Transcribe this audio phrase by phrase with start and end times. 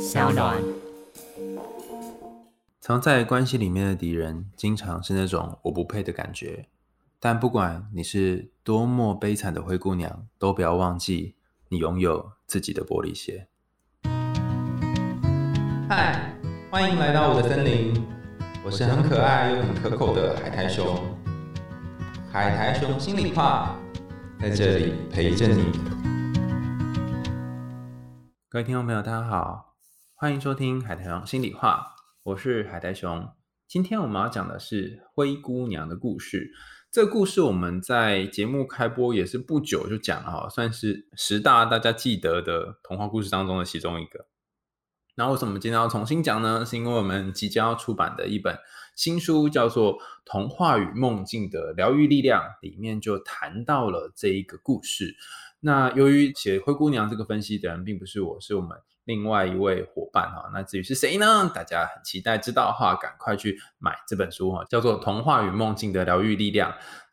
[0.00, 0.56] 小暖。
[2.80, 6.66] 藏在关系里面的敌人，经常是那种我不配的感觉。
[7.18, 11.34] 但不管你是多么悲惨的灰姑娘，都不要忘记，
[11.68, 13.48] 你拥有自己的玻璃鞋。
[15.86, 16.34] 嗨，
[16.70, 18.02] 欢迎来到我的森林，
[18.64, 20.98] 我是很可爱又很可口的海苔熊。
[22.32, 23.76] 海苔熊心里话，
[24.40, 25.70] 在这里陪着你。
[28.48, 29.69] 各位听众朋友，大家好，
[30.20, 33.26] 欢迎收听《海苔熊心里话》，我是海苔熊。
[33.66, 36.52] 今天我们要讲的是灰姑娘的故事。
[36.92, 44.26] 这个故事我们在节目开播也是不久就讲了哈，算是十大大家记得的童话故事当中的其中一个。
[45.14, 46.66] 那为什么今天要重新讲呢？
[46.66, 48.58] 是因为我们即将要出版的一本
[48.94, 55.16] 新书叫做《童话与梦境的疗愈力量》，里面就谈到了这一个故事。
[55.60, 58.76] 那由于写灰姑娘这个分析的人并不是我，是我们
[59.10, 60.48] 另外一位伙伴哈。
[60.54, 61.50] 那至于是谁呢？
[61.52, 66.70] 大家很期待知道的话，赶快去买这本书哈，叫做《童话与梦境的疗愈力量》，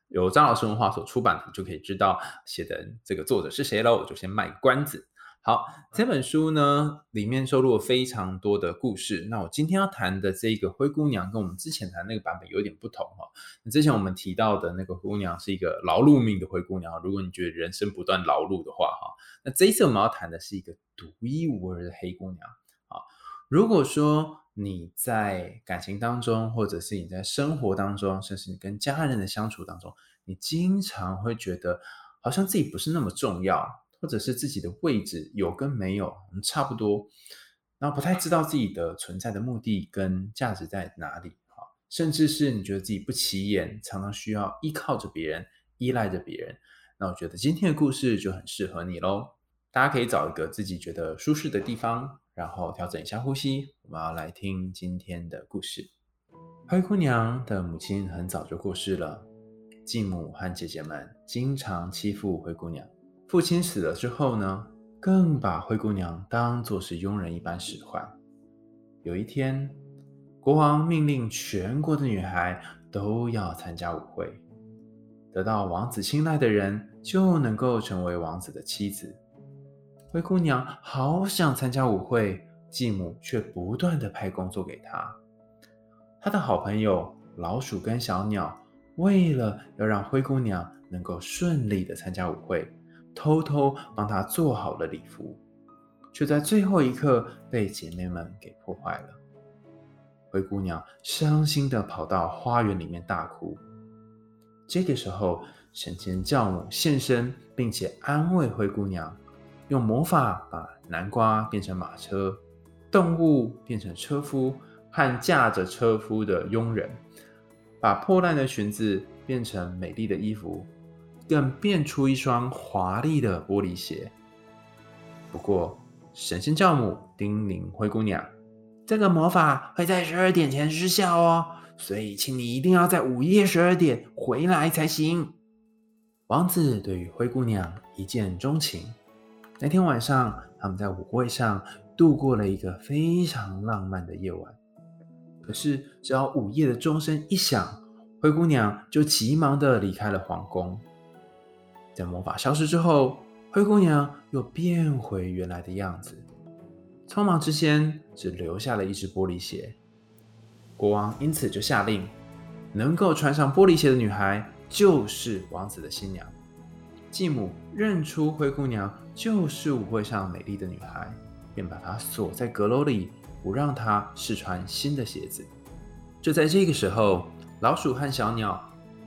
[0.09, 3.97] 由张老师文化所出版的，就可以知道写的这个作者是谁喽。
[3.97, 5.07] 我就先卖个关子。
[5.47, 9.27] 好，这本书呢，里面收录了非常多的故事。
[9.29, 13.29] 那我今天要谈的这个灰姑娘，跟我们之前谈那个版本有点不同哈。
[13.63, 22.45] 那之前我们提到的那个姑娘是一个劳碌命的灰姑娘，如果你觉得人生不断劳碌的话哈，那这一次我们要谈的是一个独一无二的黑姑娘
[22.89, 22.99] 啊。
[23.47, 29.93] 如果说你在感情当中，或者是你在生活当中，甚至你跟家人的相处当中，
[30.25, 31.79] 你经常会觉得
[32.19, 33.65] 好像自己不是那么重要。
[33.99, 37.07] 或者是自己的位置有跟没有差不多，
[37.79, 45.45] 然后不太知道自己的存在的目的跟价值在哪里啊，甚至是你觉得自己不起眼，常常需要依靠着别人，
[45.77, 46.55] 依赖着别人。
[46.99, 49.27] 那我觉得今天的故事就很适合你喽。
[49.71, 53.75] 大家可以找一个自己觉得舒适的地方，然后调整一下呼吸。
[53.83, 55.91] 我们要来听今天的故事。
[56.67, 59.23] 灰姑娘的母亲很早就过世了，
[59.85, 62.96] 继母和姐姐们经常欺负灰姑娘。
[63.27, 64.65] 父亲死了之后呢，
[65.01, 68.01] 更把灰姑娘当作是佣人一般使唤。
[69.03, 69.69] 有一天，
[70.39, 74.33] 国王命令全国的女孩都要参加舞会，
[75.33, 79.13] 得到王子青睐的人就能够成为王子的妻子。
[80.09, 85.05] 灰姑娘好想参加舞会，继母却不断的派工作给她。
[86.21, 88.57] 她的好朋友老鼠跟小鸟，
[88.95, 92.65] 为了要让灰姑娘能够顺利的参加舞会。
[93.17, 95.35] 偷偷帮她做好了礼服，
[96.13, 99.07] 却在最后一刻被姐妹们给破坏了。
[100.29, 103.57] 灰姑娘伤心的跑到花园里面大哭。
[104.67, 109.15] 这个时候，神仙教母现身，并且安慰灰姑娘，
[109.69, 112.37] 用魔法把南瓜变成马车，
[112.91, 114.55] 动物变成车夫
[114.91, 116.89] 和驾着车夫的佣人，
[117.79, 120.65] 把破烂的裙子变成美丽的衣服。
[121.27, 124.11] 更变出一双华丽的玻璃鞋。
[125.31, 125.77] 不过，
[126.13, 128.23] 神仙教母叮咛灰姑娘
[128.87, 131.45] ：“这个魔法会在十二点前失效哦，
[131.77, 135.33] 所以请你一定要在午夜十二点回来才行。”
[136.27, 138.81] 王子对于灰姑娘一见钟情。
[139.59, 141.63] 那天晚上，他们在舞会上
[141.95, 144.53] 度过了一个非常浪漫的夜晚。
[145.41, 147.65] 可是，只要午夜的钟声一响，
[148.21, 150.79] 灰姑娘就急忙的离开了皇宫。
[151.97, 153.17] 在魔法消失之后，
[153.51, 156.15] 灰姑娘又变回原来的样子。
[157.07, 159.73] 匆忙之间，只留下了一只玻璃鞋。
[160.75, 162.07] 国王因此就下令，
[162.71, 166.23] 能够穿上玻璃鞋的女孩就是王子的新娘。
[167.09, 171.11] 继母认出灰姑娘就是舞会上美丽的女孩，
[171.55, 173.09] 便把她锁在阁楼里，
[173.41, 175.43] 不让她试穿新的鞋子。
[176.21, 177.25] 就在这个时候，
[177.61, 178.63] 老鼠和小鸟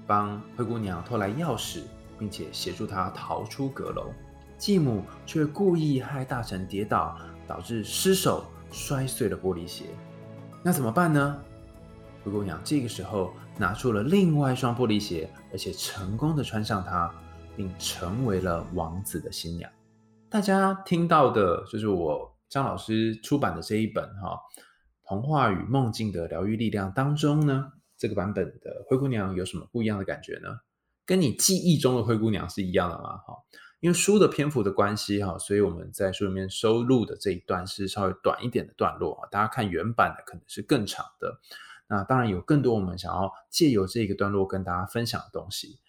[0.09, 1.83] 帮灰姑娘偷来钥匙。
[2.21, 4.13] 并且协助他逃出阁楼，
[4.59, 9.87] 继母却故意害大臣跌倒，导致失手摔碎了玻璃鞋。
[10.63, 11.43] 那怎么办呢？
[12.23, 17.11] 灰姑娘这个时候拿出了另外一双玻璃鞋，而且成功的穿上它，
[17.57, 19.71] 并成为了王子的新娘。
[20.29, 24.39] 大家听到的就是我张老师出版的这一本《哈
[25.07, 30.51] 童话与梦境的疗愈力量》当中呢，这个版本的灰姑娘有什么不一样的感觉呢？
[31.11, 33.17] 跟你记忆中的灰姑娘是一样的吗？
[33.27, 33.35] 哈，
[33.81, 39.27] 因为书的篇幅的关系哈，所以我们在书里面收录的这一段是稍微短一点的段落啊。
[39.29, 41.41] 大家看原版的可能是更长的。
[41.89, 45.81] 那当然有更多我们想要借由这个段落跟大家分享的东西。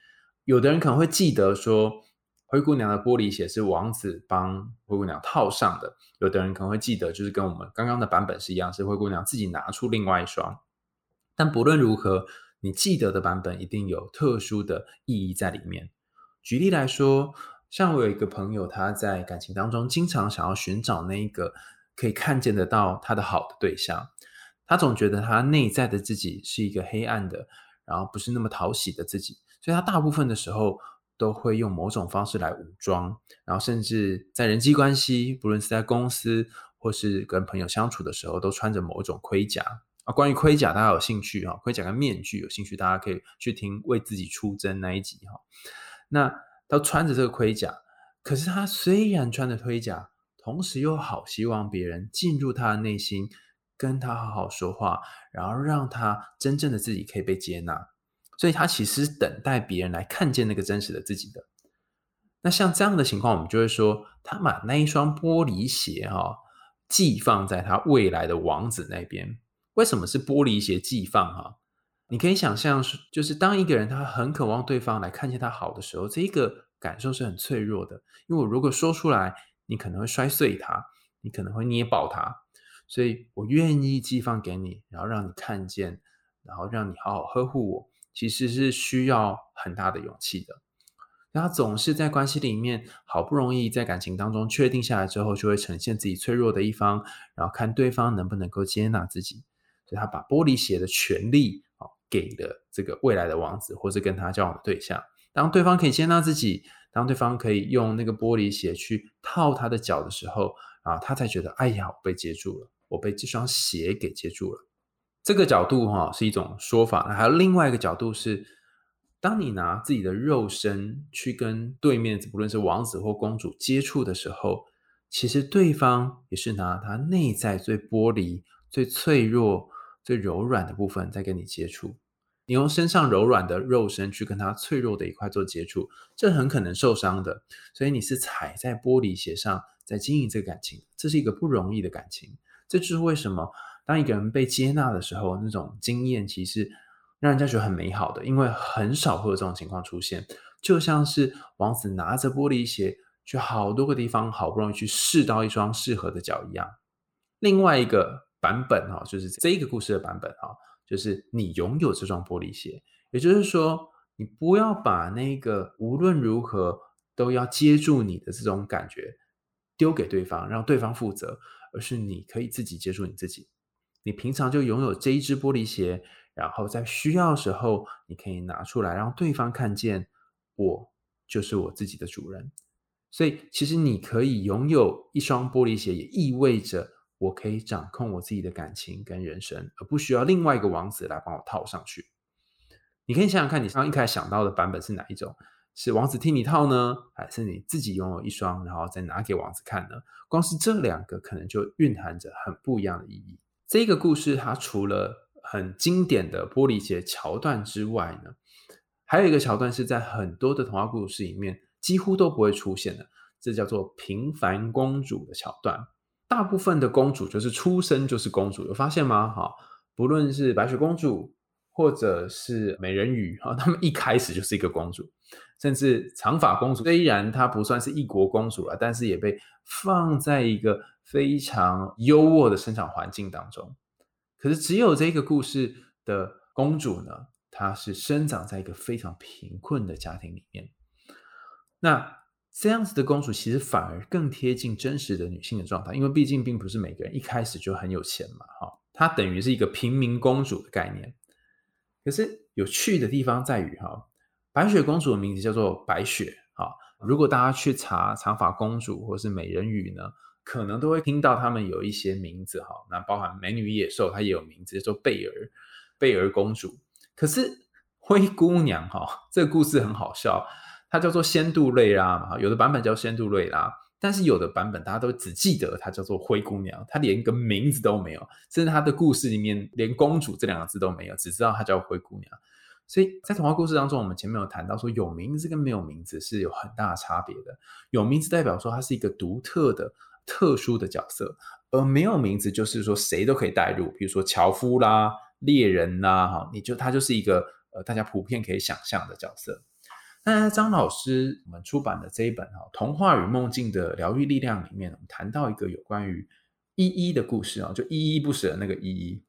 [0.46, 2.02] 有的人可能会记得说，
[2.48, 5.98] 灰姑娘的玻璃鞋是王子帮灰姑娘套上的。
[6.18, 10.58] 有的人可能会记得，就是跟我们刚刚的版本是一样，是灰姑娘自己拿出另外一双。
[11.36, 12.26] 但不论如何，
[12.62, 15.90] 你记得的版本一定有特殊的意义在里面。
[16.42, 17.34] 举例来说，
[17.70, 21.54] 像我有一个朋友，他在感情当中经常想要寻找那一个
[21.96, 24.08] 可以看见得到他的好的对象，
[24.66, 27.48] 他总觉得他内在的自己是一个黑暗的，
[27.84, 30.80] 然后不是那么讨喜的自己，所以他大部分的时候。
[31.18, 33.16] 都会用某种方式来武装，
[33.46, 36.48] 然后甚至在人际关系，不论是在公司
[36.80, 39.64] 或是跟朋友相处的时候，都穿着某种盔甲
[40.12, 41.54] 关于盔甲，大家有兴趣哈？
[41.64, 45.42] 盔甲跟面具有兴趣，大家可以去听《为自己出征》那一集哈。
[46.10, 46.34] 那
[46.68, 47.74] 他穿着这个盔甲，
[48.24, 53.30] 可是他虽然穿着盔甲，同时又好希望别人进入他的内心，
[53.78, 57.90] 跟他好好说话，然后让他真正的自己可以被接纳。
[58.38, 61.48] 所以他其实等待别人来看见那个真实的自己的。
[62.42, 66.38] 那像这样的情况，我们就会说，他把那一双玻璃鞋哈
[66.90, 69.38] 寄放在他未来的王子那边。
[69.82, 71.58] 为什么是玻璃鞋寄放哈？
[72.10, 78.04] 你可以想象，就是当一个人他很渴望对方来看见他好的时候，这一个感受是很脆弱的。
[78.28, 79.34] 因为我如果说出来，
[79.66, 80.86] 你可能会摔碎它，
[81.22, 82.44] 你可能会捏爆它。
[82.88, 86.00] 所以我愿意寄放给你，然后让你看见，
[86.44, 87.90] 然后让你好好呵护我。
[88.14, 90.62] 其实是需要很大的勇气的。
[91.34, 99.44] 他总是在关系里面，好不容易在感情当中确定下来之后，就会呈现自己脆弱的一方，然后看对方能不能够接纳自己。
[99.92, 105.04] 所以他把玻璃鞋的权利啊给了这个未来的王子，或是跟他交往的对象。
[105.34, 110.54] 当对方可以接纳自己，当对方可以用那个玻璃鞋去套他的脚的时候，
[110.84, 114.66] 啊，他才觉得哎呀，我被接住了，我被这双鞋给接住了。
[115.22, 118.46] 这个角度哈是一种说法，那还有另外一个角度是，
[119.20, 124.64] 当你拿自己的肉身去跟对面，不论是王子或公主接触的时候，
[125.10, 129.70] 其实对方也是拿他内在最玻璃、最脆弱、
[130.04, 131.98] 最柔软的部分在跟你接触。
[132.46, 137.44] 你用身上柔软的肉身去跟他脆弱的一块做接触，这很可能受伤的。
[137.74, 142.38] 所以你是踩在玻璃鞋上在经营这个感情，这是一个不容易的感情。
[142.68, 143.52] 这就是为什么。
[143.84, 146.70] 当一个人被接纳的时候，那种经验其实
[147.20, 150.26] 让人家觉得很美好的，因为很少会有这种情况出现。
[150.62, 152.96] 就像是王子拿着玻璃鞋
[153.26, 156.70] 去好多个地方，好不容易去试到一双适合的脚一样。
[157.40, 166.78] 另外一个版本哈，就是这个故事的版本哈，就是你拥有这双玻璃鞋，也就是说，你不要把那个无论如何
[167.16, 169.16] 都要接住你的这种感觉
[169.78, 171.40] 丢给对方，让对方负责，
[171.72, 173.48] 而是你可以自己接住你自己。
[174.04, 176.04] 你平常就拥有这一只玻璃鞋，
[176.34, 180.08] 然后在需要的时候，你可以拿出来让对方看见，
[180.56, 180.92] 我
[181.28, 182.52] 就是我自己的主人。
[183.12, 186.90] 所以，其实你可以拥有一双玻璃鞋，也意味着
[187.22, 192.08] 我可以掌控我自己的感情跟人生，而不需要另外一个王子来帮我套上去。
[193.06, 195.36] 你可以想想看，你刚一开始想到的版本是哪一种？
[195.76, 199.98] 是王子替你套呢，还是你自己拥有一双，然后再拿给王子看呢？
[200.28, 203.40] 光是这两个，可能就蕴含着很不一样的意义。
[203.68, 208.32] 这个故事它除了很经典的玻璃鞋桥段之外呢，
[209.06, 213.06] 还有一个桥段是在很多的童话故事里面几乎都不会出现的，
[213.40, 215.86] 这叫做平凡公主的桥段。
[216.32, 219.28] 大部分的公主就是出生就是公主，有发现吗？
[219.28, 219.54] 哈，
[219.98, 221.36] 不论是白雪公主
[221.72, 225.04] 或者是美人鱼，哈， 她们一开始就是一个公主。
[225.62, 233.76] 甚至长发公主虽然她不算是一国公主了，但是也被放在一个非常优渥的生长环境当中。
[234.38, 237.12] 可是只有这个故事的公主呢，
[237.52, 240.70] 她是生长在一个非常贫困的家庭里面。
[241.82, 242.21] 那
[242.54, 251.14] 这样子的公主其实反而更贴近真实的女性的状态，因为毕竟并不是每个人一开始就很有钱嘛，哈，她等于是一个平民公主的概念。
[252.04, 254.08] 可是有趣的地方在于，哈。
[254.54, 256.76] 白雪公主的名字叫做白雪，哈。
[257.00, 260.04] 如果大家去查长发公主或是美人鱼呢，
[260.44, 262.76] 可能都会听到他们有一些名字，哈。
[262.90, 265.32] 那包含美女野兽，它也有名字叫做贝尔，
[265.98, 266.78] 贝尔公主。
[267.16, 267.50] 可是
[267.98, 270.46] 灰姑娘，哈，这个故事很好笑，
[270.92, 278.20] 它叫做仙杜瑞拉嘛，有的版本叫仙杜瑞拉，但是有的版本大家都只记得它叫做灰姑娘，它连个名字都没有，
[278.52, 282.30] 甚至它的故事里面连公主这两个字都没有，只知道它叫灰姑娘。
[282.88, 287.58] 所以在童话故事当中，我们前面有谈到说，有名字跟没有名字是有很大差别的。
[287.92, 289.94] 有名字代表说它是一个独特的、
[290.26, 291.38] 特殊的角色，
[291.72, 299.64] 而没有名字就是说谁都可以带入，比如说樵夫啦、猎人啦，哈，你就他就是一个呃大家普遍可以想象的角色。
[300.24, 306.28] 那张老师我们出版的这一本哈《童话与梦境的疗愈力量》里面，我们谈到一个有关于
[306.76, 309.24] 依依的故事啊，就依依不舍那个依依。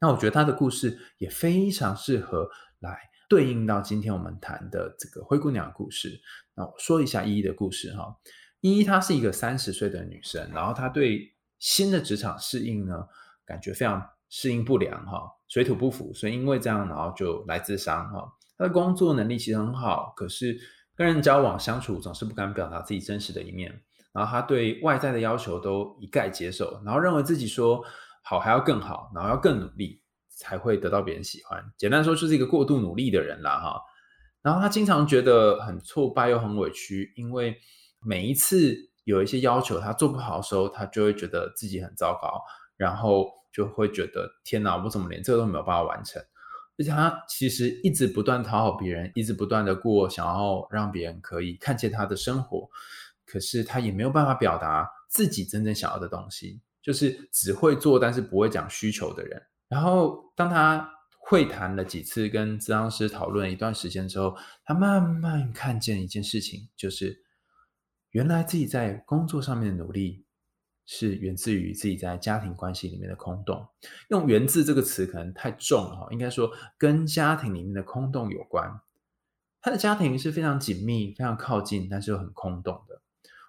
[0.00, 2.48] 那我觉得他的故事也非常适合
[2.80, 2.98] 来
[3.28, 6.20] 对应到今天我们谈的这个灰姑娘故事。
[6.54, 8.16] 那我说一下依依的故事哈。
[8.60, 13.06] 依依她是一个三十岁的女生，然后她对新的职场适应呢，
[13.44, 18.32] 感觉非常适应不良哈，水土不服，所以因为这样，然后就来自伤哈。
[18.60, 20.60] 他的工作能力其实很好，可是
[20.94, 23.72] 跟人交往相处总是不敢表达自己真实的一面。
[24.12, 27.82] 然后他对外在的要求都一概接受，然后认为自己说
[28.22, 31.64] 好还要更好，然后要更努力才会得到别人喜欢。
[31.78, 33.80] 简单说就是一个过度努力的人啦哈。
[34.42, 37.56] 然后他经常觉得很挫败又很委屈，因为
[38.04, 42.42] 每一次有一些要求他做不好的时候，他就会觉得自己很糟糕，
[42.76, 46.22] 然后就会觉得天哪，我怎么连这个都没有办法完成？
[46.80, 52.66] 而且他其实一直不断讨好别人，一直不断的过想要让别人可以看见他的生活，
[53.26, 59.42] 可是他也没有办法表达自己真正想要的东西，就是只会做但是不会讲需求的人。
[59.68, 64.34] 然后当他会谈了几次，跟咨商师讨论一段时间之后，
[64.64, 67.22] 他慢慢看见一件事情，就是
[68.12, 70.24] 原来自己在工作上面的努力。
[70.86, 73.66] 是源自于自己在家庭关系里面的空洞。
[74.08, 78.80] 用“源自”这个词可能太重了哈，应该说跟家庭里面的空洞有关。
[79.60, 83.02] 他的家庭是非常紧密、非常靠近，但是又很空洞的。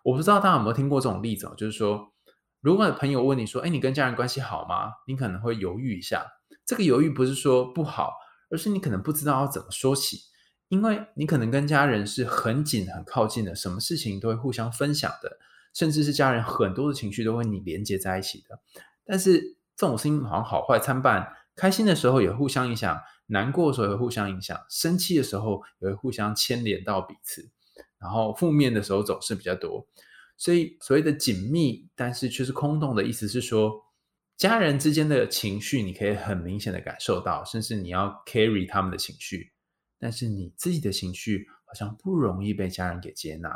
[0.04, 2.12] 我不知道大家有没有听过这种例子哦，就是说，
[2.60, 6.26] 如果朋友问你说：“哎，你跟家人关系好吗？”你可能会犹豫一下。
[6.66, 8.14] 这个犹豫不是说不好，
[8.50, 10.18] 而是你可能不知道要怎么说起，
[10.68, 15.38] 因为你可能跟家人是很紧、很靠近的，什么事情都会互相分享的。
[15.74, 18.60] 甚至是家人很多的情绪都会你连接在一起的，
[19.06, 27.50] 但是这种事情好像好坏参半，开心的时候也互相影响，难过的时候也互相影响，生气的时候也会互相牵连到彼此，
[27.98, 29.88] 然后负面的时候总是比较多。
[30.38, 33.72] 所以所谓的紧密，但是却是空洞的意思是说，
[34.38, 39.52] 家人之间的情绪你可以很明显的感受到，甚至你要 carry 他们的情绪，
[40.00, 43.56] 但是你自己的情绪好像不容易被家人给接纳。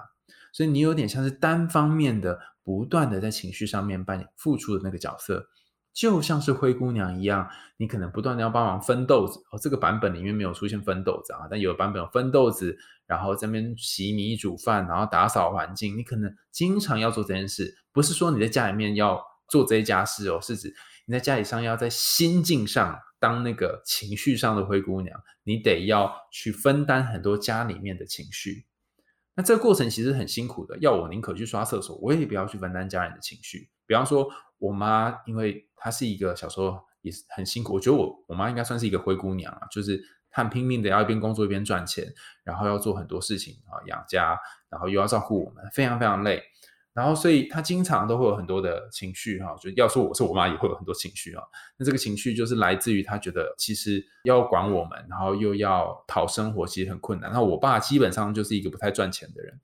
[0.56, 5.46] 所以你有点像是单方面的，不断的在情绪上面扮演付出的那个角色，
[5.94, 9.38] 就像是灰姑娘一样，你可能不断的要帮忙分豆子。
[9.52, 17.76] 哦，这个版本里面没有出现分豆子啊，但有的版本有分豆子，然后这边洗米煮饭，然后打扫环境，你可能经常要做这件事。
[17.92, 20.74] 不是说你在家里面要做这些家事哦，是指
[21.06, 28.66] 你在家里上要在心境上当那个情绪上的灰姑娘，你得要去分担很多家里面的情绪。
[29.36, 33.70] 那这个过程其实很辛苦的，要我宁可去刷厕所，我也不要去分担家人的情绪。
[33.86, 40.02] 比方说，我妈，因为她是一个小时候也是很辛苦，我觉得我我妈应该算是一个灰姑娘啊，就是
[40.32, 42.12] 她很拼命的要一边工作一边赚钱，
[42.44, 44.40] 然后要做很多事情啊，养家，
[44.70, 46.42] 然后又要照顾我们，非常非常累。
[46.96, 51.44] 然后，所以他经常都会有很多的情绪哈，就要说我是我妈，也会有很多情绪啊。
[51.78, 57.30] 那这个情绪就是来自于他觉得其实要管我们，然后又要讨生活，其实很困难。
[57.34, 59.60] 那我爸基本上就是一个不太赚钱的人。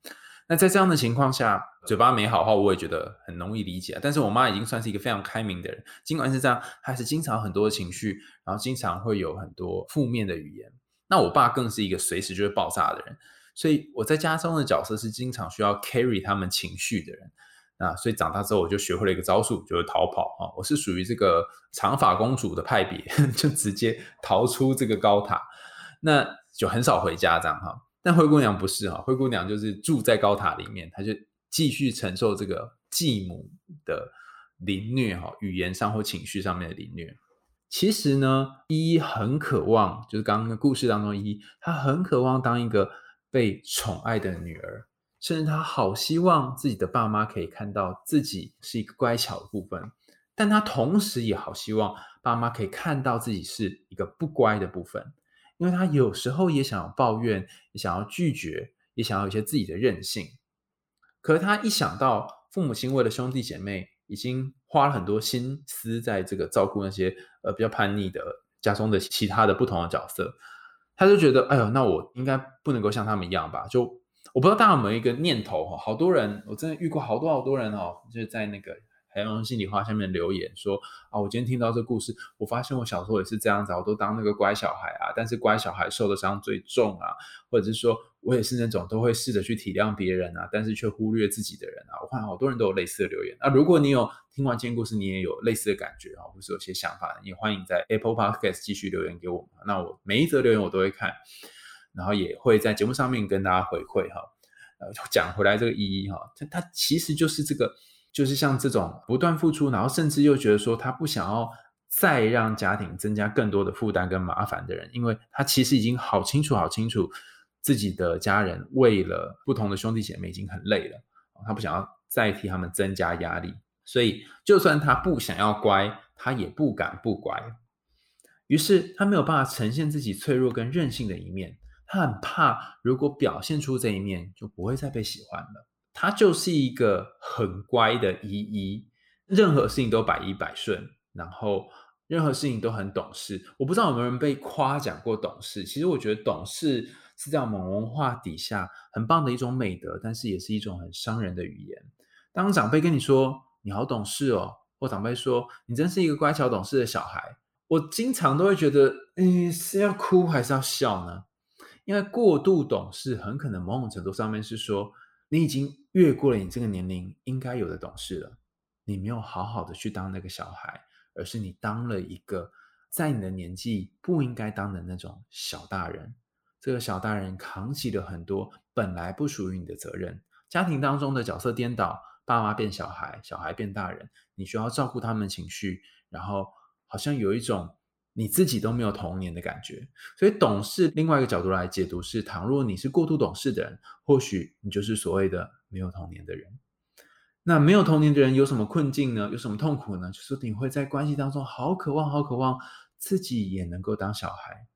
[0.46, 3.98] 那在这样的情况下，嘴巴没好话，我也觉得很容易理解。
[4.02, 10.70] 但是我妈已经算是一个非常开明的人，尽管是这样，还是经常很多的情绪，然后经常会有很多负面的语言。
[11.08, 13.16] 那我爸更是一个随时就会爆炸的人。
[13.54, 17.30] 所以我在家中的角色是经常需要 carry 他们情绪的人，
[17.76, 20.48] 啊，所以长大之后我就学会了一个招数，就是逃跑啊。
[20.56, 23.04] 我是属于这个长发公主的派别，
[23.36, 25.38] 就直接逃出这个高塔，
[26.00, 27.76] 那就很少回家这样哈。
[28.02, 31.12] 但灰姑娘不是哈，灰姑娘就是住在高塔里面，她就
[31.50, 33.50] 继续承受这个继母
[33.84, 34.10] 的
[34.56, 37.14] 凌虐哈，语言上或情绪上面的凌虐。
[37.68, 42.90] 其实呢，依依很渴望，就是刚刚故事当中依依，她很渴望当一个。
[43.32, 44.86] 被宠爱的女儿，
[45.18, 49.90] 甚至她好希望自己的爸妈可以看到自己是一个乖巧的部分，
[50.34, 55.14] 但她同时也好希望爸妈可以看到自己是一个不乖的部分，
[55.56, 60.26] 因为她有时候也想要抱怨，也想要拒绝，也想要有些自己的任性。
[61.22, 68.20] 可是她一想到父母亲为了兄弟姐妹，已经花了很多心思在这个照顾那些呃比较叛逆的
[68.60, 70.34] 家中的其他的不同的角色。
[70.96, 73.66] 他就觉得，哎呦，那我应该不能够像他们一样吧？
[73.68, 73.82] 就
[74.32, 78.72] 我不知道大家有没有一个念头哈，好多人，我真的遇过好多好多人哦，就是在那个。
[79.14, 87.08] 海洋心里话下面留言说啊，我今天听到这故事，我发现我小时候也是这样子，我都当那个乖小孩啊，但是乖小孩受的伤最重啊，
[87.50, 92.00] 或者是说我也是那种都会试着去体谅别人啊，但是却忽略自己的人啊。
[92.02, 93.36] 我看好多人都有类似的留言。
[93.40, 99.48] 那如果你有听完今天故事，你也有类似的感觉啊，或是有些想法，也欢迎在 Apple Podcast 继续留言给我们。
[99.66, 101.12] 那我每一则留言我都会看。
[101.94, 104.22] 然后也会在节目上面跟大家回馈哈。
[104.78, 107.70] 呃，讲回来这个依依哈，它它其实就是这个，
[108.12, 111.50] 就是像这种不断付出，然后甚至又觉得说他不想要
[111.88, 117.10] 再让家庭增加更多的负担跟麻烦的人，因为他其实已经好清楚、好清楚
[117.60, 121.02] 自己的家人为了不同的兄弟姐妹已经很累了，
[121.46, 123.54] 他不想要再替他们增加压力，
[123.84, 127.34] 所以就算他不想要乖，他也不敢不乖。
[128.48, 135.66] 于是他没有办法呈现自己脆弱跟任性的一面，他很怕如果表现出这一面，就不会再被喜欢了。
[135.92, 138.88] 他就是一个很乖的依依，
[139.26, 141.68] 任何事情都百依百顺，然后
[142.06, 143.42] 任何事情都很懂事。
[143.58, 151.78] 我不知道有没有人被夸奖过懂事，其实我觉得懂事是在我们文化底下很棒的一种美德，但是也是一种很伤人的语言。
[152.32, 157.36] 当长辈跟你说你好懂事哦，或长辈说你真是一个乖巧懂事的小孩。
[157.68, 161.24] 我经常都会觉得，嗯，是要哭还是要笑呢？
[161.84, 164.92] 因为过度懂事，很可能某种程度上面是说，
[165.30, 168.38] 你已经越过了你这个年龄应该有的懂事了。
[168.84, 170.80] 你没有好好的去当那个小孩，
[171.14, 172.50] 而是你当了一个
[172.90, 176.14] 在你的年纪不应该当的那种小大人。
[176.60, 186.46] 这个小大人扛起了很多本来不属于你的责任，家庭当中的角色颠倒，爸妈变小孩，小孩变大人，你需要照顾他们情绪，然后。
[186.92, 187.74] 好像有一种
[188.14, 189.88] 你自己都没有童年的感觉，
[190.18, 196.46] 所以懂事另外一个角度来解读是：倘若你是过度懂事的人，或许你就是所谓的没有童年的人。
[197.42, 199.30] 那没有童年的人有什么困境呢？
[199.32, 200.10] 有什么痛苦呢？
[200.12, 202.58] 就是你会在关系当中好渴望、好渴望
[202.98, 204.66] 自己也能够当小孩。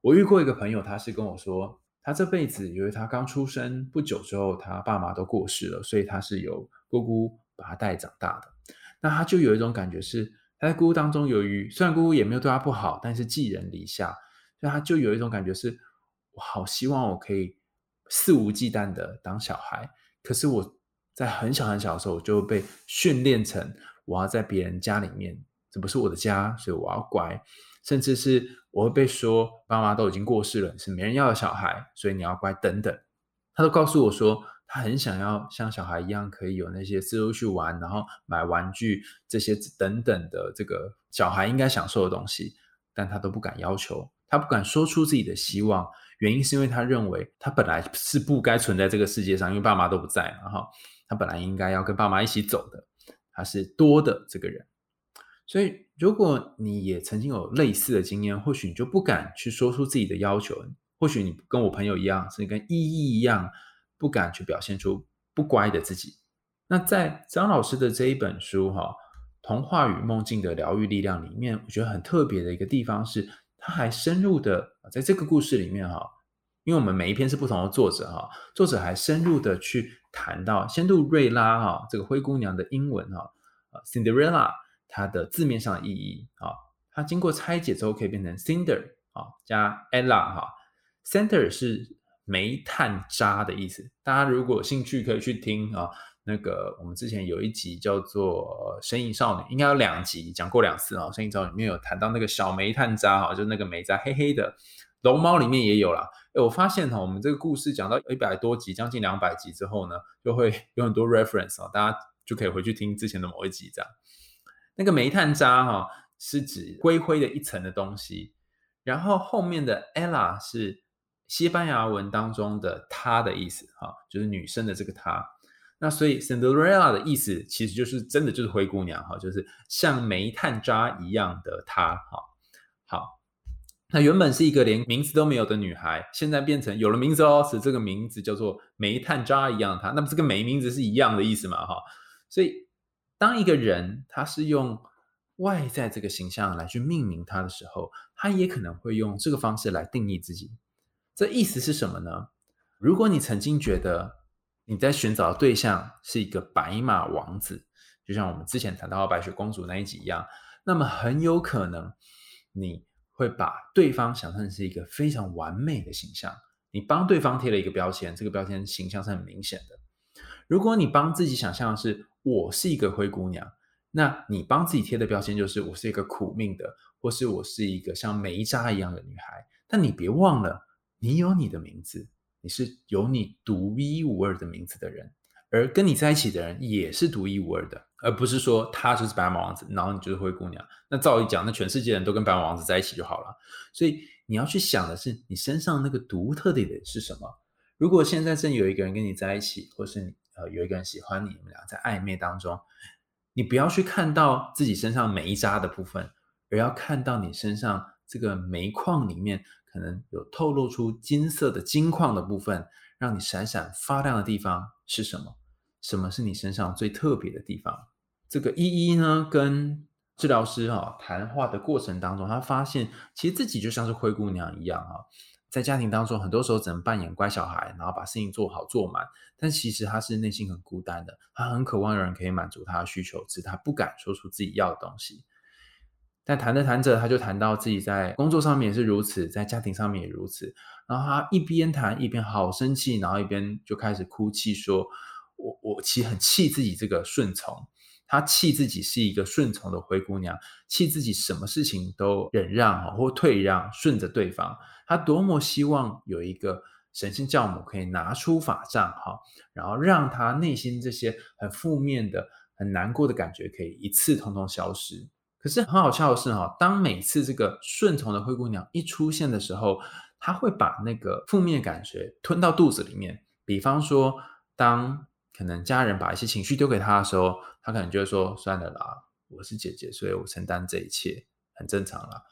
[0.00, 8.74] 我遇过一个朋友，他是跟我说，他这辈子由于他刚出生不久之后，他爸妈都过世了，所以他是由姑姑把他带长大的。
[9.00, 10.32] 那他就有一种感觉是。
[10.68, 14.16] 在姑姑当中，由于虽然姑姑也没有对他不好，但是寄人篱下，
[14.60, 15.76] 所以他就有一种感觉是：
[16.30, 17.58] 我好希望我可以
[18.08, 19.90] 肆无忌惮的当小孩。
[20.22, 20.78] 可是我
[21.14, 25.36] 在很小很小的时候，我就被训练成我要在别人家里面，
[25.70, 27.42] 这不是我的家，所以我要乖。
[27.84, 32.96] 甚至是我会被说，爸妈都已经过世了，是没人要的小孩，所以你要乖等等。
[33.54, 34.44] 他都告诉我说。
[34.74, 42.54] 他很想要像小孩一样，可以有那些自由去玩，然后买玩具这些等等的这个小孩应该享受的东西，
[42.94, 45.86] 但他都不敢要求，他不敢说出自己的希望，
[46.20, 50.66] 原因是因为他认为他本来是不该存在这个世界上，因为爸妈都不在了，哈，
[51.06, 52.86] 他本来应该要跟爸妈一起走的，
[53.34, 54.66] 他是多的这个人，
[55.46, 60.64] 所以如果你也曾经有类似的经验，或许你就不敢去说出自己的要求，
[60.98, 63.50] 或许你跟我朋友一样，是跟依依一样。
[64.02, 66.18] 不敢去表现出不乖的自己。
[66.66, 68.92] 那在张老师的这一本书《哈
[69.42, 76.04] 童话与梦境的疗愈力量》里面，我觉得很特别的一个地方是，他还深入的在这个故事里面哈，
[76.64, 83.30] 因为我们每一篇是不同的作者哈，作者还深入的去谈到仙杜瑞拉哈这个灰姑娘的英文哈
[83.86, 84.50] ，Cinderella
[84.88, 86.50] 它的字面上的意义啊，
[86.90, 90.48] 它经过拆解之后可以变成 Cinder 啊加 Ella 哈
[91.06, 92.01] ，Center 是。
[92.32, 95.88] 煤炭渣的意思，大家如果有兴趣可以去听啊。
[96.24, 101.06] 那个我们之前有一集叫做《身影少女》，应该有两集讲过两次啊。
[101.12, 104.54] 《身影少女》里面有谈到那个小煤炭渣哈，就那个煤渣黑黑的。
[105.00, 106.08] 龙猫里面也有啦。
[106.32, 113.90] 哎，我发现哈，我们这个故事讲到一百多集，将近两百集之后呢，就会 有很多 reference 啊，大家就可以回去听之前的某一集这样。
[114.76, 115.88] 那个煤炭渣哈，
[116.20, 118.32] 是指灰灰的一层的东西，
[118.84, 120.84] 然后后面的 Ella 是。
[121.32, 125.26] 西班牙文当中的“她”的意思，哈，就是女生的这个“她”。
[125.80, 132.18] 那所以 Cinderella 的意思其实就是真的就是灰姑娘，哈，就是像煤炭渣一样的她，哈。
[132.84, 133.18] 好，
[133.88, 141.76] 那原本是一个连名字都没有的女孩，现在变成有了名字哦，是这个名字叫做煤炭渣一样的她，那不是跟没名字是一样的意思嘛，哈。
[142.28, 142.52] 所以
[143.16, 144.78] 当一个人他是用
[145.36, 150.50] 外在这个形象来去命名他的时候，他也可能会用这个方式来定义自己。
[151.14, 152.28] 这意思是什么呢？
[152.78, 154.16] 如果你曾经觉得
[154.64, 157.66] 你在寻找的对象是一个白马王子，
[158.04, 160.26] 就像我们之前谈到白雪公主那一集一样，
[160.64, 161.92] 那么很有可能
[162.52, 166.34] 你会把对方想象是一个非常完美的形象。
[166.70, 170.22] 你帮对方贴了一个标签，这个标签形象是很明显的。
[170.48, 173.46] 如果你帮自己想象的是我是一个灰姑娘，
[173.90, 179.46] 那你帮自己贴的标签就是我是一个苦命的，或是我是一个像煤渣一样的女孩。
[179.68, 180.66] 但你别忘了。
[181.04, 182.06] 你有你的名字，
[182.40, 185.12] 你是有你独一无二的名字的人，
[185.50, 190.64] 而跟你在一起的人也是独一无二的，而不是说他就是白马王子，然后你就是灰姑娘。
[190.88, 193.36] 那照理讲，那全世界人都跟白马王子在一起就好了。
[193.72, 197.28] 所以你要去想的是，你身上那个独特的点是什么？
[197.78, 202.56] 如果现在正有一个人跟你在一起，或是你呃有一个人喜欢你，你们俩在暧昧当中，
[203.32, 206.08] 你不要去看到自己身上煤渣的部分，
[206.48, 212.66] 而要看到你身上这个煤矿里面可能有透露出金色的金矿的部分，
[212.98, 215.36] 让你闪闪发亮的地方是什么？
[215.80, 217.88] 什么是你身上最特别的地方？
[218.28, 225.00] 这个依依呢，跟治疗师哈谈话的过程当中，他发现其实自己就像是灰姑娘一样啊。
[225.50, 229.06] 在家庭当中，很多时候只能扮演乖小孩，然后把事情做好做满。
[229.36, 235.24] 但其实他是内心很孤单的，他很渴望有人可以满足他的需求，只是他不敢说出自己要的东西。
[236.24, 240.54] 但谈着谈着，他就谈到自己在工作上面也是如此，在家庭上面也如此。
[240.86, 244.86] 然后他一边谈一边好生气，然后一边就开始哭泣，说
[245.36, 247.56] ：“我我其实很气自己这个顺从，
[248.06, 250.36] 他气自己是一个顺从的灰姑娘，
[250.68, 254.56] 气自己什么事情都忍让或退让，顺着对方。”
[254.86, 259.18] 他多么希望有一个神仙教母可以拿出法杖，哈，
[259.54, 265.08] 然后让他内心这些很负面的、很难过的感觉可以一次通通消失。
[265.42, 269.80] 可是很好笑的是，哈，当每次这个顺从的灰姑娘一出现的时候，
[270.20, 273.24] 她会把那个负面感觉吞到肚子里面。
[273.44, 274.14] 比方说，
[274.54, 282.22] 当可能家人把一些情绪丢给他的时候，他可能就会说：“算了啦，我是姐姐，所以我承担这一切，很正常啦。”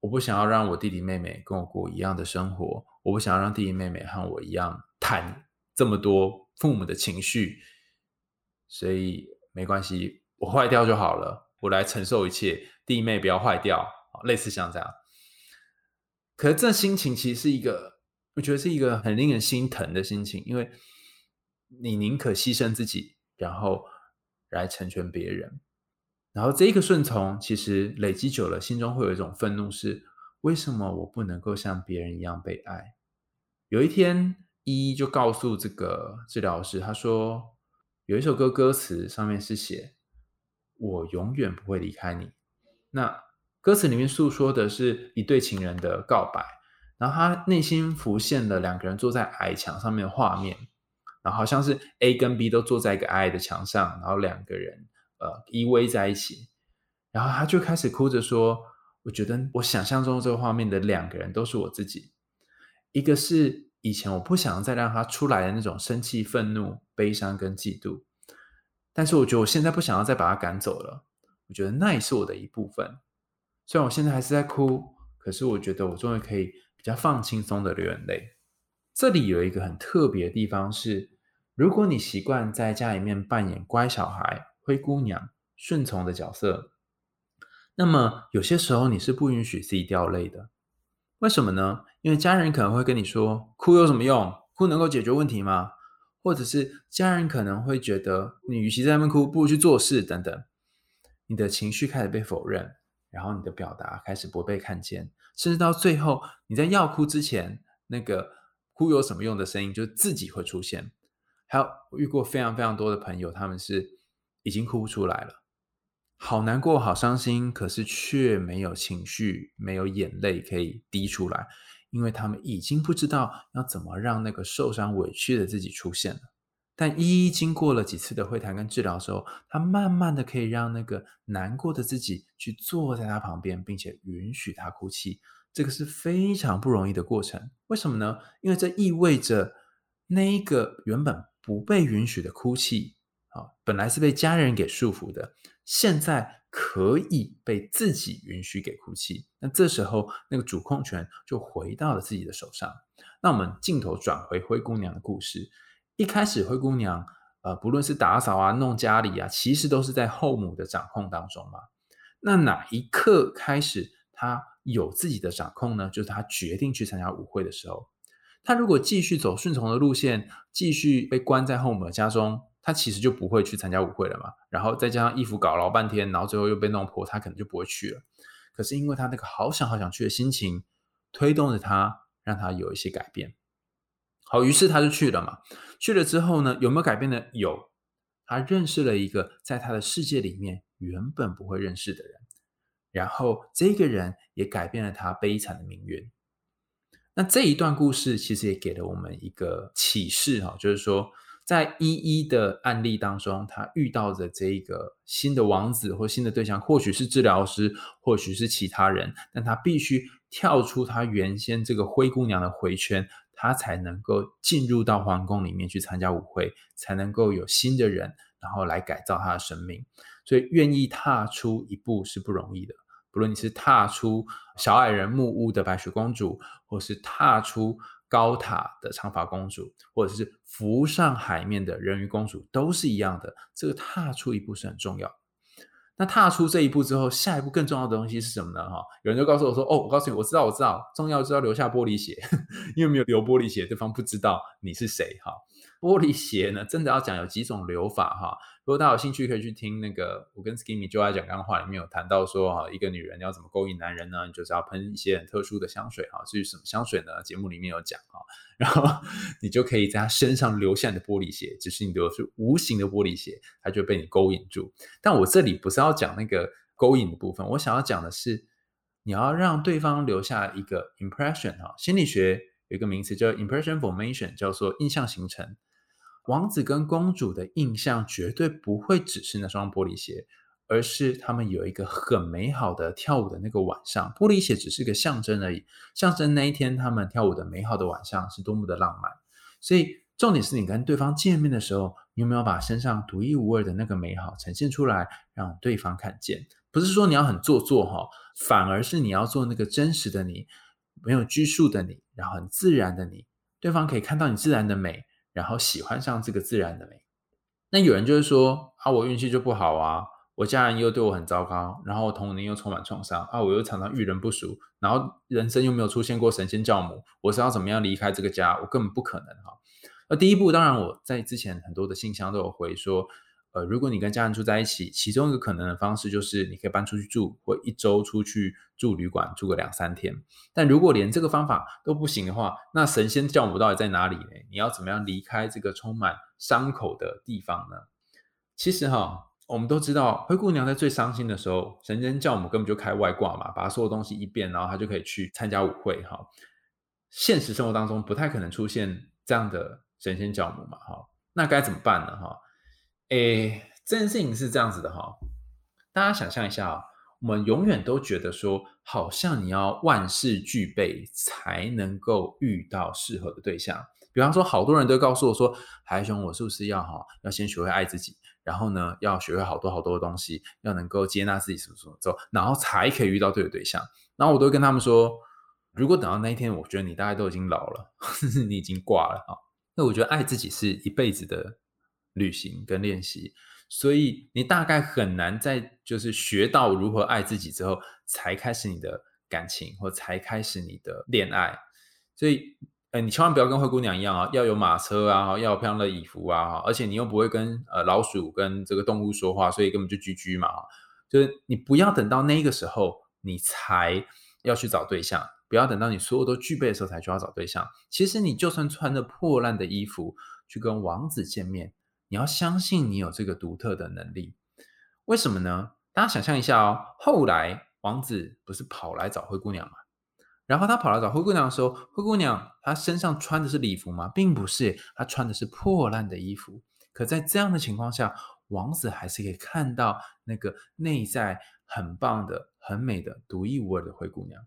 [0.00, 7.58] 我不想要让我弟弟妹妹跟我过一样的生活，我不想要让弟弟妹妹和我一样谈这么多父母的情绪，
[8.68, 13.88] 所以没关系，我坏掉就好了，我来承受一切，弟妹不要坏掉，
[14.24, 14.88] 类似像这样。
[16.36, 18.00] 可是这心情其实是一个，
[18.34, 20.70] 我觉得是一个很令人心疼的心情，因为
[21.82, 23.84] 你宁可牺牲自己，然后
[24.50, 25.60] 来成全别人。
[26.32, 30.04] 然后这一个顺从，其实累积久了，心中会有一种愤怒：是
[30.42, 32.94] 为什么我不能够像别人一样被爱？
[33.68, 37.56] 有一天，依依就告诉这个治疗师，他说
[38.06, 39.96] 有一首歌歌词上面是写
[40.78, 42.30] “我永远不会离开你”。
[42.90, 43.22] 那
[43.60, 46.44] 歌词里面诉说的是一对情人的告白，
[46.96, 50.56] 然后他内心浮现了两个人坐在矮墙上面的画面，
[51.22, 54.88] 然后好像是 A 跟 B 都坐在一个矮矮的墙上，然后两个人。
[55.20, 56.48] 呃，依偎在一起，
[57.10, 58.60] 然后他就开始哭着说
[59.02, 62.12] ：“我觉得我想象中这个画面的两个人都是我自己，
[62.92, 68.04] 一个是以前我不想再让他出来的那种生气、愤怒、悲伤跟嫉妒，
[68.98, 71.04] 但是我觉得我现在不想要再把他赶走了。
[71.46, 72.98] 我觉得那也是我的一部分。
[73.64, 78.30] 虽然我现在还是在哭，可是我觉得我终于可以比较放轻松的流眼泪。
[78.92, 81.10] 这里有一个很特别的地方是，
[81.54, 86.72] 如果你习惯在家里面扮演乖小孩。”灰姑娘顺从的角色，
[87.76, 90.50] 那么有些时候你是不允许自己掉泪的，
[91.20, 91.84] 为什么呢？
[92.02, 94.34] 因为家人可能会跟你说，哭有什么用？
[94.52, 95.70] 哭能够解决问题吗？
[96.22, 100.44] 或者是家人可能会觉得，你与其在那边哭，不如去做事等等。
[101.26, 102.76] 你的情绪开始被否认，
[103.10, 108.30] 然后你的表达开始不被看见，甚至到最后，你在要哭之前，那个
[108.72, 110.92] 哭有什么用的声音就自己会出现。
[111.46, 111.66] 还有
[111.98, 113.98] 遇过非常非常多的朋友，他们是。
[114.44, 115.42] 已经哭不出来了，
[116.16, 121.46] 好难过，好伤心，可是却没有情绪，没有眼泪可以滴出来，
[121.90, 126.20] 因为他们已经不知道要怎么让那个受伤委屈的自己出现了。
[126.76, 135.20] 但一一经过了几次的会谈跟治疗之后，他慢慢的可以让那个难过的自己去坐在他旁边，并且允许他哭泣，
[135.52, 137.50] 这个是非常不容易的过程。
[137.66, 138.18] 为什么呢？
[138.42, 139.52] 因为这意味着
[140.06, 142.96] 那一个原本不被允许的哭泣。
[143.30, 145.34] 啊本来是被家人给束缚的，
[145.66, 149.26] 现在可以被自己允许给哭泣。
[149.38, 152.72] 那这时候，那个主控权就回到了自己的手上。
[153.20, 155.50] 那我们镜头转回灰姑娘的故事。
[155.96, 157.04] 一开始，灰姑娘
[157.42, 161.58] 呃，不论是打扫啊、弄家里啊，其实都是在后母的掌控当中嘛。
[162.20, 165.90] 那哪一刻开始，她有自己的掌控呢？
[165.90, 167.88] 就是她决定去参加舞会的时候。
[168.42, 172.40] 她如果继续走顺从的路线，继续被关在后母的家中。
[172.68, 178.02] 他其实就不会去参加舞会了嘛，然后再加上衣服搞老半天，然后最后又被弄破，他可能就不会去了。
[178.52, 180.64] 可是因为他那个好想好想去的心情，
[181.10, 183.36] 推动着他，让他有一些改变。
[184.26, 185.38] 好，于是他就去了嘛。
[185.80, 187.24] 去了之后呢，有没有改变呢？
[187.32, 187.70] 有，
[188.26, 192.12] 他认识了一个在他的世界里面原本不会认识的人，
[192.92, 196.10] 然后这个人也改变了他悲惨的命运。
[197.14, 201.10] 那这一段故事其实也给了我们一个启示哈，就是说。
[201.48, 219.82] 在一一的案例当中，他遇到的这一个新的王子或新的对象，或许是治疗师，或许是其他人，但他必须跳出他原先这个灰姑娘的回圈，他才能够进入到皇宫里面去参加舞会，才能够有新的人，然后来改造他的生命。
[220.26, 222.74] 所以，愿意踏出一步是不容易的。
[223.10, 224.26] 不论你是踏出
[224.58, 227.78] 小矮人木屋的白雪公主，或是踏出
[228.08, 233.34] 高塔的长发公主，或者是浮上海面的人鱼公主，都是一样的。
[233.54, 235.10] 这个踏出一步是很重要。
[235.96, 238.68] 那踏出这一步之后，下一步更重要的东西是什么呢？
[238.70, 242.16] 哈，有人就告诉我说：“哦，我告诉你，我知道，我知道，重要是要留下玻璃鞋，
[242.76, 245.32] 因为没有留玻璃鞋，对方不知道你是谁。”哈。
[245.80, 248.36] 玻璃鞋呢，真的要讲有几种留法哈。
[248.64, 254.28] 如果大家有兴趣，可以去听那个我跟 Skinny 就爱讲干话里面有谈到说哈，一个女人要怎么勾引男人呢？
[254.30, 256.22] 就是要喷一些很特殊的香水哈。
[256.26, 257.22] 至于什么香水呢？
[257.24, 258.20] 节目里面有讲哈。
[258.58, 258.84] 然后
[259.40, 264.72] 你就可以在他身上留下你的玻璃鞋，只是你留的是无形的玻璃鞋，他就被你勾引住。
[265.00, 268.46] 但我这里不是要讲那个勾引的部分，我想要讲的是
[269.04, 271.74] 你要让对方留下一个 impression 哈。
[271.78, 275.56] 心理学有一个名词叫 impression formation，叫做印象形成。
[276.26, 280.26] 王子跟公主的印象绝对不会只是那双玻璃鞋，
[280.66, 284.12] 而是他们有一个很美好的跳舞的那个晚上。
[284.14, 289.10] 玻璃鞋只是个象征而已，象征那一天他们跳舞的美好的晚上是多么的浪漫。
[289.60, 296.46] 所以重点是你跟对方见面的时候，你有没有把身上独一无二的那个美好呈现出来，让对方看见？
[296.70, 300.46] 不是说你要很做作哈，反而是你要做那个真实的你，
[301.02, 303.26] 没有拘束的你，然后很自然的你，
[303.60, 305.04] 对方可以看到你自然的美。
[305.34, 307.04] 然后喜欢上这个自然的美，
[307.70, 310.02] 那有人就是说啊，我运气就不好啊，
[310.34, 318.58] 我家人又对我很糟糕，然后童年又充满创伤啊，我又常常遇人不淑，然后人生又没有出现过神仙教母，我是要怎么样离开这个家？
[318.60, 319.60] 我根本不可能哈。
[320.08, 323.06] 那第一步，当然我在之前很多的信箱都有回说。
[323.52, 330.14] 呃，如果你跟家人住在一起，其中一个可能的方式就是你可以搬出去住，或一周出去住旅馆住个两三天。
[330.52, 334.30] 但如果连这个方法都不行的话，那神仙教母到底在哪里呢？
[334.50, 337.76] 你要怎么样离开这个充满伤口的地方呢？
[338.54, 346.20] 其实哈，我们都知道，灰姑娘在最伤心的时候，神仙教母根本就开外挂嘛，把所有东西一变，然后她就可以去参加舞会哈。
[347.08, 352.36] 现实生活当中不太可能出现这样的神仙教母嘛哈，那该怎么办呢哈？
[353.10, 355.16] 诶，这件事情是这样子的哈，
[355.94, 356.82] 大家想象一下啊，
[357.22, 363.82] 我们永远都觉得说，好像你要万事俱备才能够遇到适合的对象。
[364.12, 373.82] 比方说，好多人都告诉我说，海兄，我是不是要哈，要先学会爱自己，然后呢，要学会好多好多的东西，要能够接纳自己什么什么之后，然后才可以遇到对的对象。
[374.16, 375.18] 然后我都跟他们说，
[375.72, 377.90] 如果等到那一天，我觉得你大概都已经老了，
[378.46, 379.32] 你已经挂了啊。
[379.76, 381.58] 那我觉得爱自己是一辈子的。
[382.18, 383.32] 旅行跟练习，
[383.68, 391.58] 所以你大概很难在就是学到如何爱自己之后，才开始你的感情或才开始你的恋爱。
[392.16, 392.56] 所以，
[392.90, 400.48] 呃，你千万不要跟灰姑娘一样啊，要有马车啊，要有漂亮的衣服啊，而且你又不会跟呃老鼠跟这个动物说话，所以根本就居居嘛。
[401.08, 404.04] 就是你不要等到那个时候，你才
[404.42, 407.66] 要去找对象，不要等到你所有都具备的时候才需要找对象。
[407.88, 410.16] 其实你就算穿着破烂的衣服
[410.48, 411.72] 去跟王子见面。
[412.08, 414.34] 你要相信你有这个独特的能力，
[415.04, 415.72] 为什么呢？
[415.92, 419.72] 大家想象一下哦，后来王子不是跑来找灰姑娘吗？
[420.46, 424.08] 然后他跑来找灰姑娘的时候，灰姑娘她身上穿的是礼服吗？
[424.14, 426.62] 并不是，她穿的是破烂的衣服。
[426.94, 428.14] 可在这样的情况下，
[428.46, 434.42] 王子还是可以看到那个内在很棒的、很美的、独一无二的灰姑娘。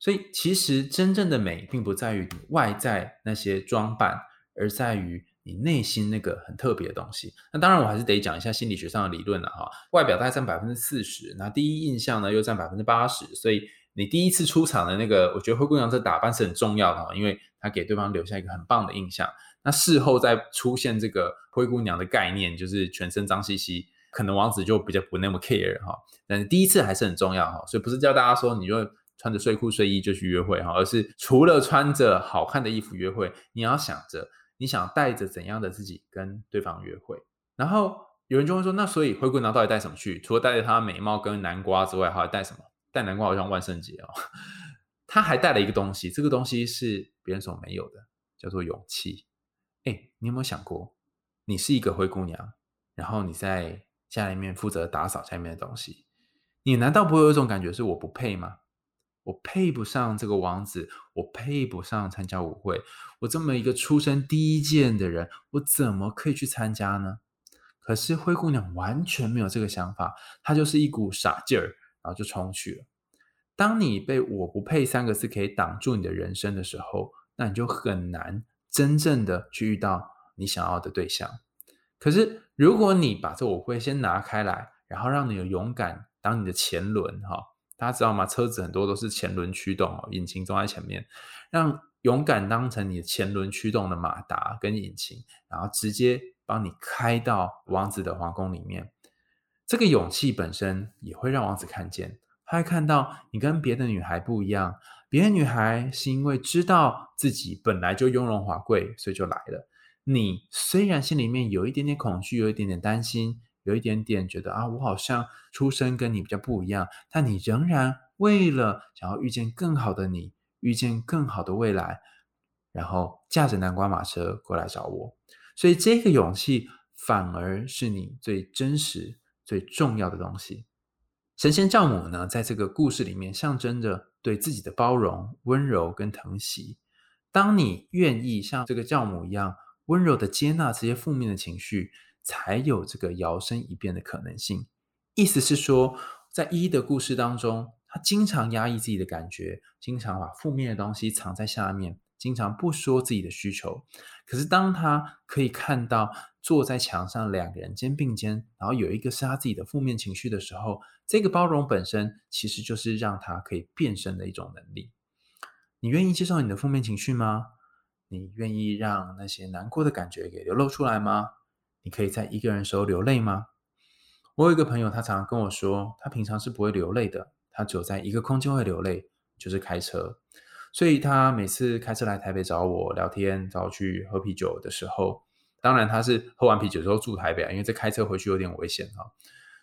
[0.00, 4.18] 所以，其实真正的美，并不在于外在那些装扮，
[4.56, 5.24] 而在于。
[5.48, 9.66] 你内心那个很特别的东西，那当然我还是得讲一下心理学上的理论了哈。
[9.92, 13.62] 外表大概占百分之四十，那第一印象呢又占百分之八十，所以
[13.94, 19.26] 你第一次出场的那个，我觉得灰姑娘这打扮是很重要的哈，因为她给对方留下一个很棒的印象。
[19.62, 25.96] 那事后再出现这个灰姑娘的概念，就是全身脏兮兮，可能王子就比较不那么 care 哈。
[26.26, 28.74] 但是第一次还是很重要哈，所以不是叫大家说你就
[29.16, 34.28] 穿着睡裤睡衣就去约会哈，而是除了穿着好看的衣服约会，你要想着。
[34.58, 37.22] 你想带着怎样的自己跟对方约会？
[37.56, 40.20] 然后有人就会说：“那所以灰姑娘到底带什么去？
[40.20, 42.64] 除了带着她美貌跟南瓜之外，还带什么？
[42.92, 44.08] 带南瓜好像万圣节哦。
[45.06, 49.26] 她还带了一个东西，这个东西是别人所没有的，叫做勇气。
[49.84, 50.94] 哎，你有没有想过，
[51.46, 52.52] 你是一个灰姑娘，
[52.94, 56.06] 然后你在家里面负责打扫家里面的东西，
[56.64, 58.58] 你难道不会有一种感觉是我不配吗？
[59.28, 62.80] 我配不上这个王子，我配不上参加舞会。
[63.20, 67.18] 我这么一个出身低贱的人，我怎么可以去参加呢？
[67.78, 72.84] 可是灰姑娘完全没有这个想法，她就是一股傻劲儿，然后就冲去了。
[73.54, 81.28] 当你被“我不配”三个字可以挡住你的人生的时候，那你就很难真正的去遇到你想要的对象。
[81.98, 87.42] 可是，如果你把这我会先拿开来，然后让你有勇敢当你的前轮，哈，
[87.78, 88.26] 大家知道吗？
[88.26, 91.06] 车子很多都是前轮驱动哦，引擎装在前面，
[91.50, 98.90] 让勇敢当成你的前轮驱动的马达跟引擎，然后直接帮你开到王子的皇宫里面。
[99.64, 102.18] 这个勇气本身也会让王子看见。
[102.44, 104.76] 他会看到你跟别的女孩不一样，
[105.08, 109.68] 别的女孩是因为知道自己本来就雍容华贵，所以就来了。
[110.04, 122.00] 你虽然心里面有一点点恐惧，有一点点担心，有一点点觉得啊，我好像出身跟你比较不一样，但你仍然为了想要遇见更好的你，遇见更好的未来，
[122.72, 125.16] 然后驾着南瓜马车过来找我。
[125.54, 130.64] 所以这个勇气反而是你最真实、最重要的东西。
[131.36, 136.78] 神仙教母呢，在这个故事里面象征着对自己的包容、温柔跟疼惜。
[137.30, 139.54] 当你愿意像这个教母一样
[139.84, 141.92] 温柔的接纳这些负面的情绪，
[142.28, 144.66] 才有这个摇身一变的可能性。
[145.14, 145.98] 意思是说，
[146.30, 151.98] 在一的故事当中，他经常压抑自己的感觉，经常把负面的东西藏在下面。
[152.18, 153.86] 经常不说自己的需求，
[154.26, 156.10] 可是当他可以看到
[156.42, 164.90] 坐在墙上两个人肩并肩，然后有一个是他自己的负面情绪的时候，这个包容本身其实就是让他可以变身的一种能力。
[165.78, 167.46] 你愿意接受你的负面情绪吗？
[168.08, 171.28] 你愿意让那些难过的感觉给流露出来吗？
[171.82, 173.46] 你可以在一个人时候流泪吗？
[174.36, 180.18] 我有一个朋友，他常常跟我说，他平常是不会流泪的，他只有在一个空间会流泪，就是开车。
[180.72, 185.22] 所以他每次开车来台北找我聊天，找我去喝啤酒的时候，
[185.60, 189.10] 当然他是喝完啤酒之后住台北啊，因为这开车回去有点危险啊。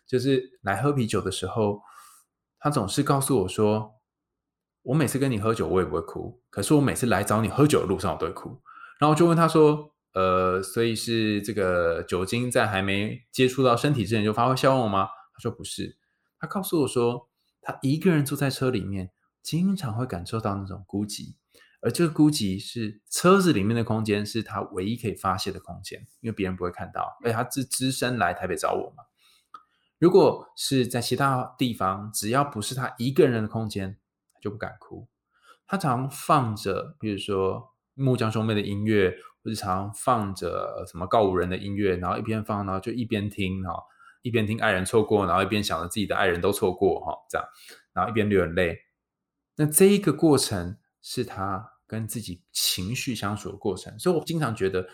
[0.08, 1.80] 就是来喝啤酒的时候，
[2.60, 3.96] 他总是告诉我说
[4.84, 8.62] ：“我每次跟你喝酒，我也不会哭，可是我每次来找你喝酒的路上，我都会哭。”
[9.00, 15.98] 然后就问他说：“呃，所以是这个酒精在还没接触到身体之前就发挥效用吗？”他说：“不是。”
[16.40, 17.30] 他告诉我说
[17.62, 19.12] ：“他一个人坐在车里面。”
[19.46, 21.36] 经常会感受到那种孤寂，
[21.80, 27.16] 而这个孤寂是车子里面的空间，是他唯一可以发泄的空间，因为别人不会看到。
[27.24, 29.04] 而且他是只身来台北找我嘛。
[30.00, 34.00] 如果是在其他地方，只要不是他一个人的空间，
[34.34, 35.08] 他就不敢哭。
[35.68, 39.16] 他常放着，比如说木匠兄妹的音乐，
[39.46, 43.80] 日常放着什么告五人的音乐，然后一边放，然后就一边听哈，
[44.24, 47.48] 一边听爱人错过，然后一边想着自己的爱人都错过哈，这样，
[47.94, 48.76] 然后一边流眼泪。
[49.56, 54.88] 那这一个过程是他跟自己情绪相处的过程，所以我经常觉得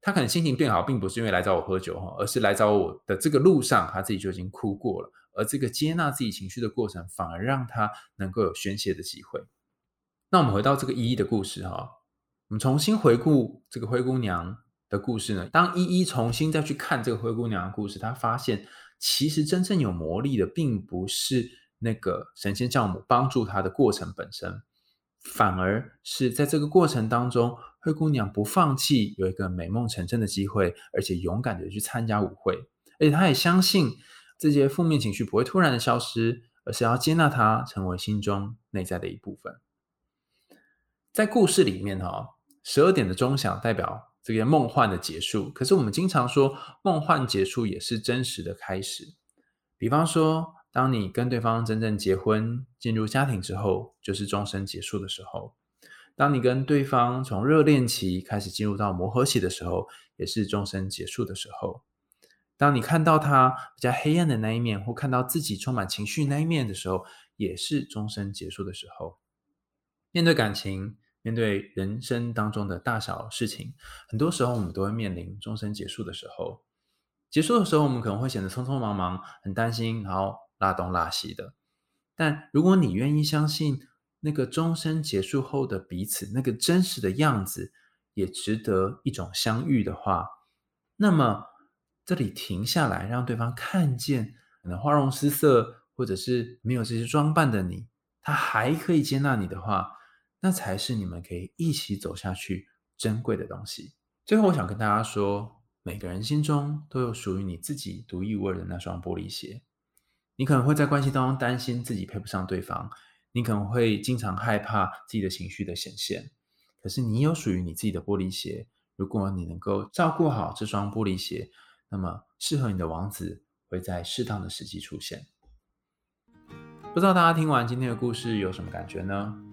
[0.00, 5.12] 他可能心情变好，并不是因为来找我喝酒哈，而是来找我的这个路上，他自己就已经哭过了。
[5.34, 9.40] 而这个接纳自己情绪的过程，反而让他能够有宣泄的机会。
[10.30, 11.88] 那我们回到这个依依的故事哈，
[12.48, 14.56] 我们重新回顾这个灰姑娘
[14.88, 15.48] 的故事呢。
[15.52, 18.66] 当依依重新再去看这个灰姑娘的故事，她发现
[18.98, 21.50] 其实真正有魔力的，并不是。
[21.80, 24.62] 那个神仙教母帮助她的过程本身，
[25.20, 32.56] 反而是在这个过程当中，灰姑娘不放弃有一个美梦成真的机会，而且勇敢的去参加舞会，
[32.98, 33.92] 而且她也相信
[34.40, 39.60] 这些负面情绪不会突然的消失，而是要接纳它成为心中内在的一部分。
[41.12, 42.30] 在故事里面哈，
[42.70, 49.14] 十二点的钟响代表这个梦幻的结束，可是我们经常说梦幻结束也是真实的开始，
[49.78, 50.54] 比方说。
[50.70, 55.54] 当你跟对方真正结婚、进入家庭之后，就是终身结束的时候；
[56.14, 61.82] 当你跟对方从热恋期开始进入到磨合期的时候，也是终身结束的时候；
[62.58, 67.02] 当你看到他比较黑暗的那一面，或看到自己充满情绪那一面的时候，
[67.36, 69.18] 也是终身结束的时候。
[70.12, 73.74] 面对感情，面对人生当中的大小事情，
[74.08, 76.64] 很多时候我们都会面临终身结束的时候。
[77.30, 80.34] 结束的时候，我们可能会显得匆匆忙忙，很担心，然后。
[80.60, 81.54] 拉东拉西的，
[82.16, 83.78] 但如果你愿意相信
[84.18, 87.70] 那个终身结束后的彼此，那个真实的样子
[88.14, 90.26] 也值得一种相遇的话，
[90.96, 91.44] 那么
[92.04, 97.86] 这里停下来，让对方看见可能花容失色，或者是没有这些装扮的你，
[98.20, 99.92] 他还可以接纳你的话，
[100.40, 103.94] 那才是你们可以一起走下去珍贵的东西。
[104.24, 109.62] 最后，我想跟大家说，每个人心中都有属于你自己独一无二的那双玻璃鞋。
[110.36, 112.90] 你可能会在关系当中担心自己配不上对方，
[113.32, 116.30] 你可能会经常害怕自己的情绪的显现。
[116.80, 121.50] 可是你有属于你自己的玻璃鞋，如果你能够照顾好这双玻璃鞋，
[121.88, 125.26] 那么适合你的王子会在适当的时机出现。
[126.94, 129.47] 不知道大家听完今天的故事有什么感觉呢？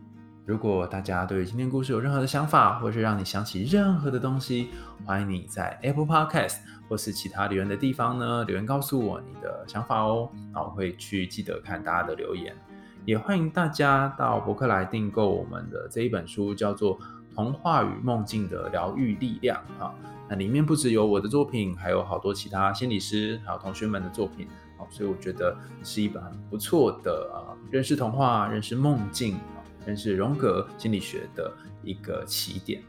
[0.46, 4.70] 如果大家对今天故事有任何的想法，或是让你想起任何的东西，
[5.04, 10.30] 欢迎你在 Apple Podcast 或是其他留言的地方呢留言告诉我你的想法哦。
[10.54, 12.56] 那我会去记得看大家的留言，
[13.06, 16.96] 也欢迎大家到博客来订购我们的这一本书，叫做
[17.34, 19.92] 《童话与梦境的疗愈力量》啊。
[20.30, 24.48] 那里面不只有我的作品，还有好多其他心理师还有同学们的作品。
[24.78, 29.40] 好，所以我觉得是一本很不错的啊，认识童话、认识梦境。
[29.86, 31.52] 认识荣格心理学的
[31.84, 32.82] 一个起点。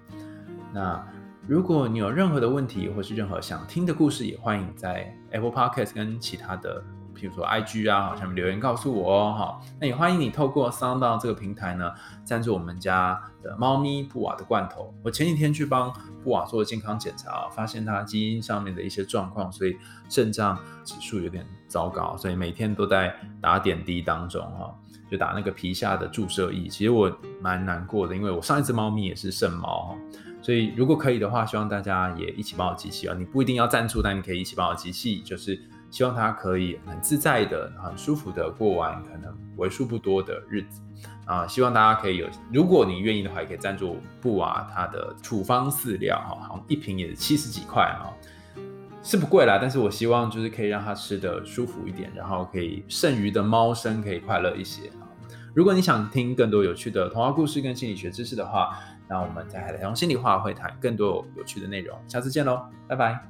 [0.73, 1.07] 那
[1.47, 6.83] 如果你有任何的问题，或是任何想听的故事，也欢迎在 Apple Podcast 跟其他的，
[7.15, 9.33] 譬如说 IG 啊，下面留言告诉我哦。
[9.33, 11.93] 哈，那也欢迎你透过 Sound 这个平台呢，
[12.25, 14.93] 赞助我们家的猫咪布瓦的罐头。
[15.05, 15.93] 我前几天去帮
[16.25, 19.77] 布瓦做健康检查，发现它基因上面的一些状况，所以
[20.09, 24.77] 肾脏指数有点糟糕，所以每天都在打点滴当中哈。
[25.11, 29.97] 就打那个皮下的注射液，其实我蛮难过的，因为我上一只猫咪也是肾猫，
[30.43, 33.15] 所以如果可以的话，希望大家也一起帮我集气啊！
[33.19, 40.81] 你不一定要赞助，但你可以一起帮我集气，就是希望它可以很自在的、很舒服的过完可能为数不多的日子
[41.25, 41.47] 啊！
[41.47, 48.11] 希望大家可以有，如果你愿意的话，也可以赞助布娃它的处方饲料哈，好像一瓶也是七十几块啊，
[49.07, 54.91] 是不贵啦，但是我希望就是可以让它吃的舒服一点，然后可以剩余的猫生可以快乐一些。
[55.55, 58.77] 如果你想听更多有趣的童话故事跟心理学知识的话，
[59.09, 61.97] 那我们在海苔熊心理话会谈更多有趣的内容。
[62.09, 63.21] 下次见喽，拜拜。